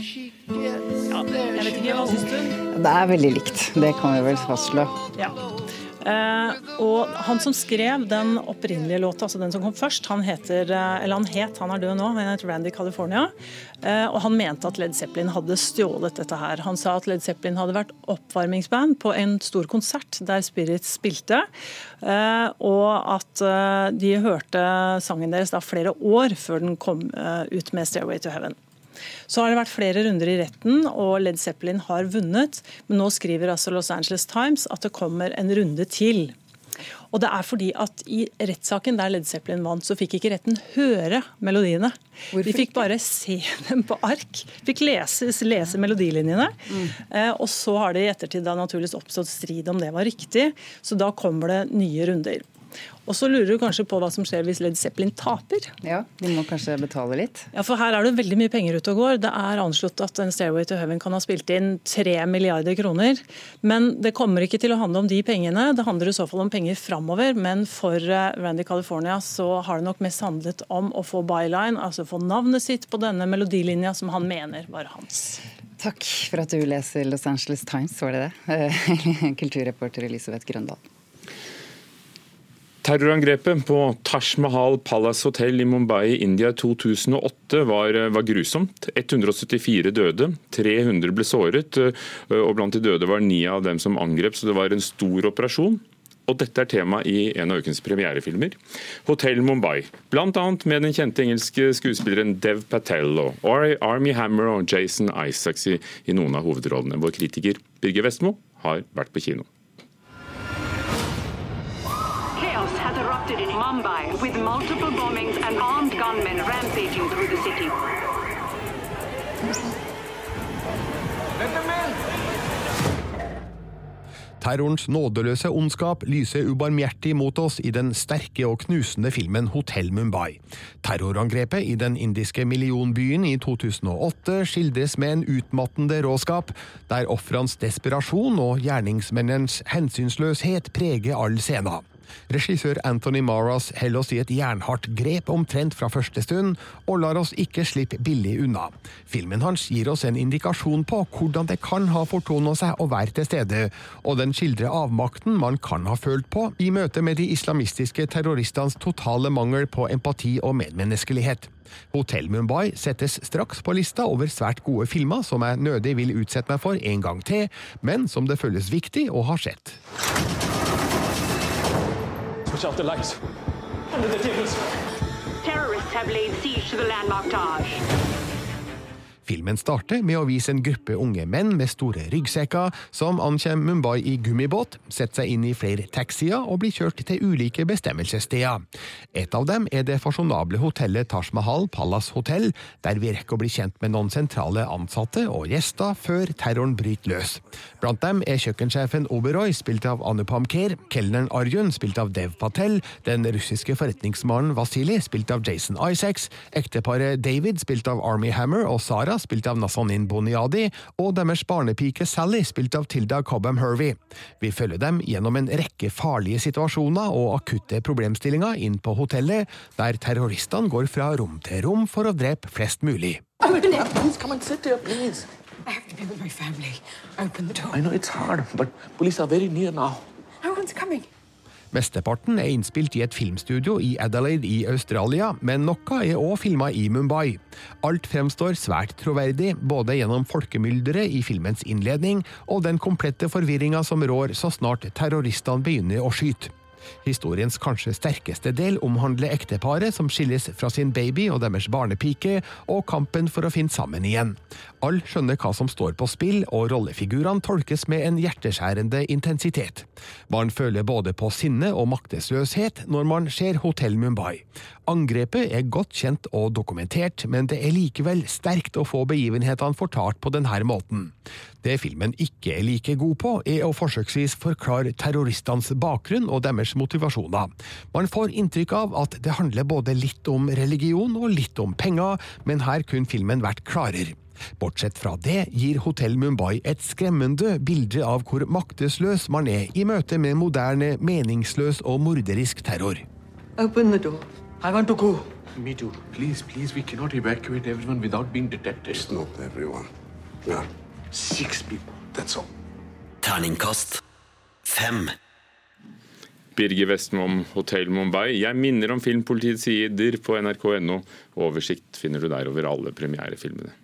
Ja, 0.10 1.22
jeg 1.28 1.54
vet 1.54 1.68
ikke, 1.70 1.94
hva 1.94 2.06
syns 2.10 2.26
du? 2.26 2.38
Det 2.80 2.92
er 2.92 3.10
veldig 3.12 3.32
likt, 3.36 3.62
det 3.76 3.92
kan 4.00 4.16
vi 4.16 4.22
vel 4.30 4.40
fastslå. 4.48 4.86
Ja. 5.20 5.30
Eh, 6.08 6.60
og 6.80 7.12
han 7.28 7.42
som 7.44 7.54
skrev 7.56 8.06
den 8.10 8.38
opprinnelige 8.40 9.02
låta, 9.04 9.26
altså 9.26 9.42
den 9.42 9.52
som 9.52 9.64
kom 9.64 9.76
først, 9.76 10.08
han 10.12 10.24
heter, 10.24 10.70
eh, 10.72 11.04
eller 11.04 11.20
han 11.20 11.28
het, 11.28 11.60
han 11.60 11.74
er 11.76 11.82
død 11.84 11.98
nå, 12.00 12.12
han 12.16 12.32
heter 12.32 12.48
Randy 12.48 12.72
California. 12.76 13.26
Eh, 13.82 14.06
og 14.08 14.22
han 14.24 14.38
mente 14.40 14.70
at 14.70 14.80
Led 14.80 14.96
Zeppelin 14.96 15.34
hadde 15.36 15.58
stjålet 15.60 16.20
dette 16.20 16.40
her. 16.40 16.64
Han 16.66 16.80
sa 16.80 16.96
at 17.00 17.10
Led 17.10 17.24
Zeppelin 17.26 17.60
hadde 17.60 17.76
vært 17.76 17.94
oppvarmingsband 18.12 19.00
på 19.04 19.14
en 19.16 19.38
stor 19.44 19.68
konsert 19.72 20.22
der 20.26 20.44
Spirit 20.46 20.88
spilte. 20.88 21.42
Og 22.00 22.90
at 23.16 23.44
de 24.00 24.12
hørte 24.24 24.62
sangen 25.04 25.36
deres 25.36 25.52
da 25.52 25.60
flere 25.64 25.94
år 25.96 26.36
før 26.40 26.64
den 26.64 26.80
kom 26.80 27.04
ut 27.10 27.74
med 27.74 27.88
'Stairway 27.88 28.20
to 28.20 28.32
Heaven'. 28.32 28.56
Så 29.28 29.44
har 29.44 29.54
det 29.54 29.62
vært 29.62 29.74
flere 29.74 30.04
runder 30.08 30.32
i 30.32 30.40
retten, 30.42 30.84
og 30.90 31.20
Led 31.24 31.40
Zeppelin 31.42 31.82
har 31.88 32.10
vunnet. 32.14 32.62
Men 32.88 33.04
nå 33.04 33.10
skriver 33.14 33.54
altså 33.54 33.74
Los 33.76 33.92
Angeles 33.94 34.28
Times 34.30 34.68
at 34.74 34.86
det 34.86 34.96
kommer 34.96 35.36
en 35.40 35.52
runde 35.56 35.88
til. 35.90 36.30
Og 37.10 37.22
det 37.24 37.30
er 37.34 37.46
fordi 37.46 37.70
at 37.78 38.04
I 38.08 38.22
rettssaken 38.38 39.00
der 39.00 39.12
Led 39.12 39.28
Zeppelin 39.28 39.66
vant, 39.66 39.86
så 39.86 39.98
fikk 40.00 40.18
ikke 40.18 40.32
retten 40.36 40.60
høre 40.76 41.22
melodiene. 41.44 41.92
Hvorfor 42.30 42.46
De 42.46 42.56
fikk 42.56 42.76
bare 42.78 43.00
se 43.02 43.40
dem 43.70 43.84
på 43.88 43.98
ark. 44.06 44.44
Fikk 44.68 44.84
lese, 44.86 45.32
lese 45.48 45.82
melodilinjene. 45.82 46.50
Mm. 46.70 46.86
Eh, 47.10 47.32
og 47.34 47.50
så 47.52 47.76
har 47.82 47.98
det 47.98 48.06
i 48.06 48.12
ettertid 48.14 48.46
da 48.48 48.56
naturligvis 48.60 48.98
oppstått 49.00 49.32
strid 49.32 49.72
om 49.72 49.82
det 49.82 49.92
var 49.96 50.08
riktig. 50.08 50.52
Så 50.82 50.98
da 51.00 51.12
kommer 51.16 51.52
det 51.52 51.62
nye 51.74 52.10
runder. 52.12 52.46
Og 53.10 53.16
så 53.18 53.30
lurer 53.30 53.48
du 53.50 53.58
kanskje 53.62 53.86
på 53.90 53.98
hva 54.02 54.10
som 54.14 54.26
skjer 54.28 54.44
hvis 54.46 54.60
Led 54.62 54.78
Zeppelin 54.78 55.12
taper. 55.18 55.66
Ja, 55.86 56.04
De 56.22 56.30
må 56.36 56.44
kanskje 56.48 56.76
betale 56.82 57.18
litt? 57.24 57.42
Ja, 57.56 57.64
for 57.66 57.80
her 57.82 57.96
er 57.98 58.06
det 58.06 58.14
veldig 58.20 58.38
mye 58.38 58.52
penger 58.54 58.78
ute 58.78 58.94
og 58.94 59.02
går. 59.02 59.22
Det 59.24 59.32
er 59.34 59.62
anslått 59.64 60.04
at 60.06 60.22
en 60.22 60.34
Stairway 60.36 60.68
to 60.70 60.78
Heaven 60.78 61.02
kan 61.02 61.16
ha 61.16 61.22
spilt 61.24 61.50
inn 61.54 61.80
tre 61.88 62.14
milliarder 62.30 62.78
kroner. 62.78 63.18
Men 63.66 63.96
det 64.04 64.14
kommer 64.18 64.46
ikke 64.46 64.60
til 64.62 64.76
å 64.76 64.80
handle 64.82 65.04
om 65.04 65.10
de 65.10 65.22
pengene. 65.26 65.70
Det 65.74 65.88
handler 65.88 66.12
i 66.12 66.16
så 66.20 66.28
fall 66.30 66.46
om 66.46 66.52
penger 66.54 66.78
framover. 66.78 67.34
Men 67.34 67.66
for 67.70 67.98
eh, 67.98 68.30
Randy 68.38 68.68
California 68.68 69.18
så 69.26 69.48
har 69.66 69.82
det 69.82 69.88
nok 69.90 70.04
mest 70.06 70.22
handlet 70.26 70.62
om 70.70 70.94
å 70.94 71.06
få 71.06 71.24
byline, 71.26 71.80
altså 71.82 72.06
få 72.06 72.22
navnet 72.22 72.64
sitt 72.66 72.90
på 72.92 73.02
denne 73.02 73.26
melodilinja 73.30 73.96
som 73.98 74.14
han 74.14 74.30
mener 74.30 74.70
var 74.70 74.92
hans. 74.94 75.40
Takk 75.80 76.04
for 76.30 76.44
at 76.44 76.52
du 76.52 76.60
leser 76.68 77.08
Los 77.08 77.26
Angeles 77.30 77.64
Times, 77.66 77.96
var 78.04 78.14
det 78.14 78.30
det? 78.46 79.36
Kulturreporter 79.40 80.04
Elisabeth 80.10 80.46
Grøndal. 80.46 80.78
Terrorangrepet 82.82 83.66
på 83.68 83.78
Taj 84.08 84.38
Mahal 84.40 84.80
Palace 84.80 85.28
Hotel 85.28 85.62
i 85.62 85.66
Mumbai 85.68 86.14
i 86.14 86.24
India 86.24 86.54
2008 86.54 87.64
var, 87.68 87.98
var, 88.16 88.24
grusomt. 88.24 88.88
174 88.96 89.92
døde, 89.92 90.32
300 90.56 91.14
ble 91.16 91.26
såret, 91.28 91.80
og 92.32 92.52
blant 92.56 92.78
de 92.78 92.82
døde 92.84 93.10
var 93.10 93.22
ni 93.26 93.44
av 93.52 93.66
dem 93.68 93.82
som 93.84 94.00
angrep, 94.00 94.38
så 94.38 94.50
det 94.50 94.56
var 94.58 94.72
en 94.74 94.84
stor 94.84 95.28
operasjon. 95.30 95.80
Og 96.30 96.38
dette 96.38 96.62
er 96.62 96.70
tema 96.70 97.02
i 97.10 97.32
en 97.42 97.52
av 97.52 97.64
ukens 97.64 97.82
premierefilmer, 97.82 98.54
'Hotell 99.08 99.42
Mumbai'. 99.42 99.90
Bl.a. 100.14 100.46
med 100.66 100.86
den 100.86 100.94
kjente 100.94 101.26
engelske 101.26 101.72
skuespilleren 101.74 102.38
Dev 102.40 102.64
Patel 102.70 103.18
og 103.20 103.36
Army 103.82 104.14
Hammer 104.14 104.54
og 104.54 104.72
Jason 104.72 105.10
Isaacs 105.10 105.68
i, 105.68 105.80
i 106.06 106.14
noen 106.14 106.38
av 106.38 106.46
hovedrollene. 106.46 107.02
Vår 107.02 107.18
kritiker 107.18 107.58
Birger 107.82 108.06
Vestmo 108.06 108.38
har 108.64 108.86
vært 108.94 109.14
på 109.14 109.26
kino. 109.26 109.48
Mumbai 113.38 114.20
with 114.22 114.36
multiple 114.42 114.90
bombings 114.90 115.38
and 115.38 115.60
armed 115.60 115.92
gunmen 115.92 116.38
rampaging 116.38 117.08
through 117.10 117.28
the 117.28 117.38
city. 117.38 117.70
Let 121.40 121.54
them 121.54 121.70
in! 121.70 121.94
Terrorens 124.42 124.88
nådeløse 124.90 125.50
ondskap 125.50 126.04
lyser 126.08 126.48
ubarmhjertig 126.50 127.16
mot 127.16 127.40
oss 127.40 127.60
i 127.60 127.70
den 127.76 127.94
sterke 127.94 128.48
og 128.48 128.64
knusende 128.64 129.12
filmen 129.12 129.48
Hotell 129.48 129.94
Mumbai. 129.94 130.40
Terrorangrepet 130.84 131.64
i 131.64 131.76
den 131.76 131.98
indiske 131.98 132.46
millionbyen 132.46 133.26
i 133.26 133.36
2008 133.38 134.46
skildres 134.46 134.98
med 134.98 135.14
en 135.14 135.24
utmattende 135.38 136.02
råskap, 136.08 136.52
der 136.90 137.06
ofrenes 137.06 137.60
desperasjon 137.62 138.40
og 138.40 138.66
gjerningsmennenes 138.66 139.62
hensynsløshet 139.68 140.74
preger 140.74 141.20
all 141.20 141.38
scenen. 141.38 141.86
Regissør 142.34 142.80
Anthony 142.88 143.22
Maras 143.26 143.72
holder 143.80 144.02
oss 144.02 144.14
i 144.16 144.20
et 144.22 144.32
jernhardt 144.34 144.90
grep 144.98 145.30
omtrent 145.34 145.76
fra 145.78 145.90
første 145.92 146.24
stund, 146.26 146.56
og 146.88 147.02
lar 147.04 147.20
oss 147.20 147.34
ikke 147.38 147.66
slippe 147.68 148.00
billig 148.04 148.38
unna. 148.44 148.70
Filmen 149.10 149.44
hans 149.46 149.68
gir 149.74 149.90
oss 149.92 150.06
en 150.08 150.20
indikasjon 150.20 150.86
på 150.90 151.04
hvordan 151.16 151.50
det 151.50 151.60
kan 151.66 151.90
ha 151.94 152.06
fortona 152.10 152.56
seg 152.58 152.80
å 152.80 152.90
være 152.92 153.16
til 153.20 153.30
stede, 153.30 153.68
og 154.04 154.20
den 154.22 154.34
skildrer 154.36 154.74
avmakten 154.74 155.38
man 155.40 155.60
kan 155.62 155.88
ha 155.90 155.98
følt 156.00 156.30
på 156.34 156.50
i 156.60 156.72
møte 156.74 157.04
med 157.06 157.20
de 157.20 157.30
islamistiske 157.34 158.08
terroristenes 158.14 158.80
totale 158.80 159.32
mangel 159.34 159.68
på 159.70 159.90
empati 159.92 160.38
og 160.44 160.58
medmenneskelighet. 160.62 161.50
Hotell 161.94 162.30
Mumbai 162.30 162.72
settes 162.76 163.20
straks 163.24 163.64
på 163.66 163.76
lista 163.78 164.08
over 164.10 164.30
svært 164.32 164.64
gode 164.66 164.90
filmer 164.90 165.26
som 165.26 165.46
jeg 165.46 165.62
nødig 165.62 165.96
vil 166.00 166.16
utsette 166.22 166.52
meg 166.52 166.64
for 166.64 166.80
en 166.94 167.06
gang 167.06 167.24
til, 167.26 167.50
men 167.82 168.08
som 168.08 168.30
det 168.30 168.40
føles 168.42 168.72
viktig 168.74 169.10
å 169.10 169.26
ha 169.30 169.38
sett. 169.38 169.78
Switch 172.60 172.72
out 172.72 172.76
the 172.76 172.84
lights. 172.84 173.18
Under 173.94 174.10
the 174.10 174.18
tables. 174.18 174.54
Terrorists 175.46 175.94
have 175.94 176.08
laid 176.08 176.34
siege 176.42 176.70
to 176.72 176.76
the 176.76 176.84
landmark 176.84 177.30
Taj. 177.30 178.19
Filmen 179.30 179.60
starter 179.62 180.02
med 180.02 180.18
å 180.18 180.26
vise 180.26 180.50
en 180.50 180.64
gruppe 180.66 180.96
unge 180.98 181.22
menn 181.30 181.52
med 181.60 181.70
store 181.70 182.08
ryggsekker 182.10 182.74
som 182.90 183.20
ankommer 183.22 183.60
Mumbai 183.62 184.00
i 184.10 184.16
gummibåt, 184.18 184.80
setter 184.90 185.22
seg 185.22 185.34
inn 185.36 185.44
i 185.46 185.52
flere 185.54 185.86
taxier 185.94 186.42
og 186.42 186.64
blir 186.64 186.74
kjørt 186.74 187.04
til 187.06 187.22
ulike 187.22 187.62
bestemmelsessteder. 187.70 188.64
Et 189.14 189.36
av 189.38 189.46
dem 189.46 189.68
er 189.72 189.86
det 189.86 190.00
fasjonable 190.02 190.58
hotellet 190.64 191.12
Taj 191.12 191.30
Mahal 191.38 191.68
Palace 191.70 192.16
Hotel, 192.16 192.50
der 192.82 192.98
vi 193.04 193.12
rekker 193.14 193.38
å 193.38 193.42
bli 193.44 193.52
kjent 193.54 193.78
med 193.84 193.94
noen 193.94 194.10
sentrale 194.10 194.64
ansatte 194.66 195.28
og 195.30 195.46
gjester 195.54 195.94
før 195.94 196.34
terroren 196.40 196.74
bryter 196.80 197.14
løs. 197.14 197.38
Blant 197.84 198.02
dem 198.02 198.24
er 198.26 198.42
kjøkkensjefen 198.42 199.06
Oberoi, 199.14 199.52
spilt 199.54 199.86
av 199.86 200.02
Anupam 200.10 200.50
Kher, 200.50 200.74
kelneren 200.90 201.30
Arjun, 201.36 201.70
spilt 201.76 202.02
av 202.02 202.16
Dev 202.18 202.34
Patel, 202.42 202.80
den 203.06 203.30
russiske 203.30 203.78
forretningsmannen 203.78 204.58
Vasili, 204.58 204.98
spilt 205.06 205.30
av 205.36 205.46
Jason 205.46 205.78
Isaacs, 205.78 206.32
ekteparet 206.58 207.22
David, 207.22 207.62
spilt 207.62 207.88
av 207.92 208.02
Army 208.02 208.34
Hammer, 208.34 208.66
og 208.66 208.82
Sara, 208.82 209.19
spilt 209.22 209.48
av 209.50 209.60
Nazanin 209.60 210.08
Boniadi, 210.10 210.70
og 211.00 211.14
deres 211.20 211.44
barnepike 211.48 212.08
Sally, 212.10 212.42
spilt 212.48 212.76
av 212.80 212.88
Tilda 212.90 213.22
Cobham 213.24 213.60
Hervey. 213.62 213.96
Vi 214.42 214.52
følger 214.52 214.80
dem 214.82 215.02
gjennom 215.06 215.38
en 215.40 215.50
rekke 215.62 215.92
farlige 215.94 216.40
situasjoner 216.48 217.14
og 217.14 217.36
akutte 217.38 217.82
problemstillinger 217.86 218.60
inn 218.60 218.80
på 218.84 218.96
hotellet, 218.98 219.50
der 219.78 220.00
terroristene 220.02 220.72
går 220.72 220.90
fra 220.92 221.12
rom 221.20 221.40
til 221.46 221.64
rom 221.68 221.88
for 221.88 222.10
å 222.10 222.16
drepe 222.16 222.50
flest 222.52 222.82
mulig. 222.84 223.20
I 225.68 225.72
have 225.72 225.88
to 225.90 225.96
be 225.96 226.06
with 226.06 226.20
my 226.20 226.30
family. 226.30 226.74
Open 227.20 227.48
the 227.48 227.54
door. 227.54 227.70
I 227.76 227.82
know 227.82 227.92
it's 227.92 228.08
hard, 228.08 228.46
but 228.56 228.70
police 228.98 229.20
are 229.20 229.28
very 229.28 229.48
near 229.48 229.72
now. 229.72 230.00
No 230.44 230.54
one's 230.54 230.74
coming. 230.74 231.04
Mesteparten 231.76 232.40
er 232.42 232.50
innspilt 232.50 232.96
i 232.98 233.04
et 233.06 233.16
filmstudio 233.16 233.78
i 233.84 233.94
Adelaide 234.02 234.48
i 234.48 234.64
Australia, 234.70 235.32
men 235.46 235.66
noe 235.68 236.02
er 236.04 236.18
òg 236.20 236.38
filma 236.42 236.72
i 236.74 236.88
Mumbai. 236.90 237.38
Alt 237.86 238.10
fremstår 238.10 238.58
svært 238.60 238.96
troverdig, 239.00 239.56
både 239.62 240.00
gjennom 240.00 240.26
folkemylderet 240.30 241.14
i 241.14 241.24
filmens 241.26 241.66
innledning 241.70 242.24
og 242.48 242.64
den 242.66 242.82
komplette 242.82 243.30
forvirringa 243.32 243.84
som 243.86 244.04
rår 244.04 244.36
så 244.38 244.52
snart 244.54 244.90
terroristene 244.98 245.66
begynner 245.66 246.02
å 246.02 246.14
skyte. 246.14 246.54
Historiens 247.06 247.58
kanskje 247.62 247.94
sterkeste 247.98 248.54
del 248.56 248.80
omhandler 248.86 249.34
ekteparet 249.36 249.96
som 249.96 250.10
skilles 250.12 250.50
fra 250.58 250.70
sin 250.74 250.94
baby 250.96 251.30
og 251.34 251.42
deres 251.44 251.70
barnepike, 251.72 252.40
og 252.68 252.86
kampen 252.90 253.30
for 253.32 253.48
å 253.48 253.54
finne 253.54 253.74
sammen 253.74 254.08
igjen. 254.08 254.36
Alle 254.86 255.04
skjønner 255.06 255.40
hva 255.40 255.52
som 255.56 255.70
står 255.72 255.96
på 256.00 256.08
spill, 256.08 256.42
og 256.56 256.70
rollefigurene 256.72 257.44
tolkes 257.44 257.88
med 257.92 258.06
en 258.08 258.20
hjerteskjærende 258.22 259.04
intensitet. 259.12 259.86
Man 260.32 260.52
føler 260.54 260.88
både 260.88 261.14
på 261.14 261.32
sinne 261.34 261.74
og 261.76 261.90
maktesløshet 261.92 262.86
når 262.88 263.10
man 263.10 263.32
ser 263.34 263.60
Hotell 263.64 263.98
Mumbai. 264.00 264.40
Angrepet 264.90 265.52
er 265.54 265.68
godt 265.70 265.94
kjent 265.94 266.26
og 266.34 266.54
dokumentert, 266.58 267.26
men 267.30 267.50
det 267.52 267.60
er 267.62 267.76
likevel 267.76 268.24
sterkt 268.32 268.80
å 268.80 268.88
få 268.88 269.04
begivenhetene 269.10 269.78
fortalt 269.78 270.18
på 270.24 270.32
denne 270.34 270.64
måten. 270.66 271.10
Det 271.62 271.76
filmen 271.82 272.16
ikke 272.18 272.56
er 272.56 272.64
like 272.66 272.96
god 272.98 273.16
på, 273.22 273.34
er 273.46 273.66
å 273.68 273.76
forsøksvis 273.76 274.38
forklare 274.40 274.96
terroristenes 274.98 275.74
bakgrunn 275.78 276.30
og 276.32 276.46
deres 276.48 276.69
motivasjoner. 276.76 277.50
Man 277.94 278.10
får 278.12 278.34
inntrykk 278.34 278.74
av 278.74 278.96
at 279.02 279.20
det 279.24 279.38
handler 279.40 279.68
både 279.68 279.96
litt 279.98 280.28
om 280.30 280.50
religion 280.50 281.16
og 281.18 281.32
litt 281.34 281.60
om 281.60 281.74
penger, 281.74 282.20
men 282.46 282.66
her 282.66 282.86
kunne 282.88 283.10
filmen 283.10 283.46
vært 283.46 283.64
klarere. 283.70 284.18
Bortsett 284.60 284.98
fra 285.00 285.16
det 285.20 285.50
gir 285.52 285.82
Hotell 285.84 286.16
Mumbai 286.20 286.62
et 286.64 286.84
skremmende 286.84 287.58
bilde 287.60 288.06
av 288.06 288.24
hvor 288.30 288.46
maktesløs 288.48 289.28
man 289.34 289.50
er 289.52 289.68
i 289.76 289.84
møte 289.88 290.20
med 290.22 290.38
moderne, 290.40 290.96
meningsløs 291.00 291.82
og 291.84 292.00
morderisk 292.06 292.64
terror. 292.64 293.02
Open 293.60 293.92
the 293.92 294.00
door. 294.00 294.20
I 294.64 294.72
want 294.72 294.88
to 294.88 294.96
go. 294.96 295.18
Me 295.58 295.74
too. 295.74 295.92
Please, 296.14 296.42
please, 296.42 296.76
we 296.76 296.82
cannot 296.82 297.14
evacuate 297.14 297.68
everyone 297.68 298.00
without 298.00 298.32
being 298.32 298.48
detected. 298.48 298.96
It's 298.96 299.12
not 299.12 299.28
everyone. 299.40 299.88
Yeah. 300.48 300.64
Six 301.12 301.64
people, 301.64 301.94
that's 302.14 302.38
all. 302.38 302.48
Terningkast 303.22 304.02
fem. 304.64 305.10
Birger 306.58 306.90
Vestmom, 306.94 307.44
Hotel 307.54 307.92
Mumbai. 307.94 308.40
Jeg 308.40 308.58
minner 308.58 308.94
om 308.94 309.04
Filmpolitiets 309.04 309.68
sider 309.68 310.18
på 310.24 310.40
nrk.no. 310.42 311.02
Oversikt 311.42 312.00
finner 312.00 312.24
du 312.24 312.30
der 312.32 312.50
over 312.52 312.70
alle 312.72 312.96
premierefilmene. 312.96 313.76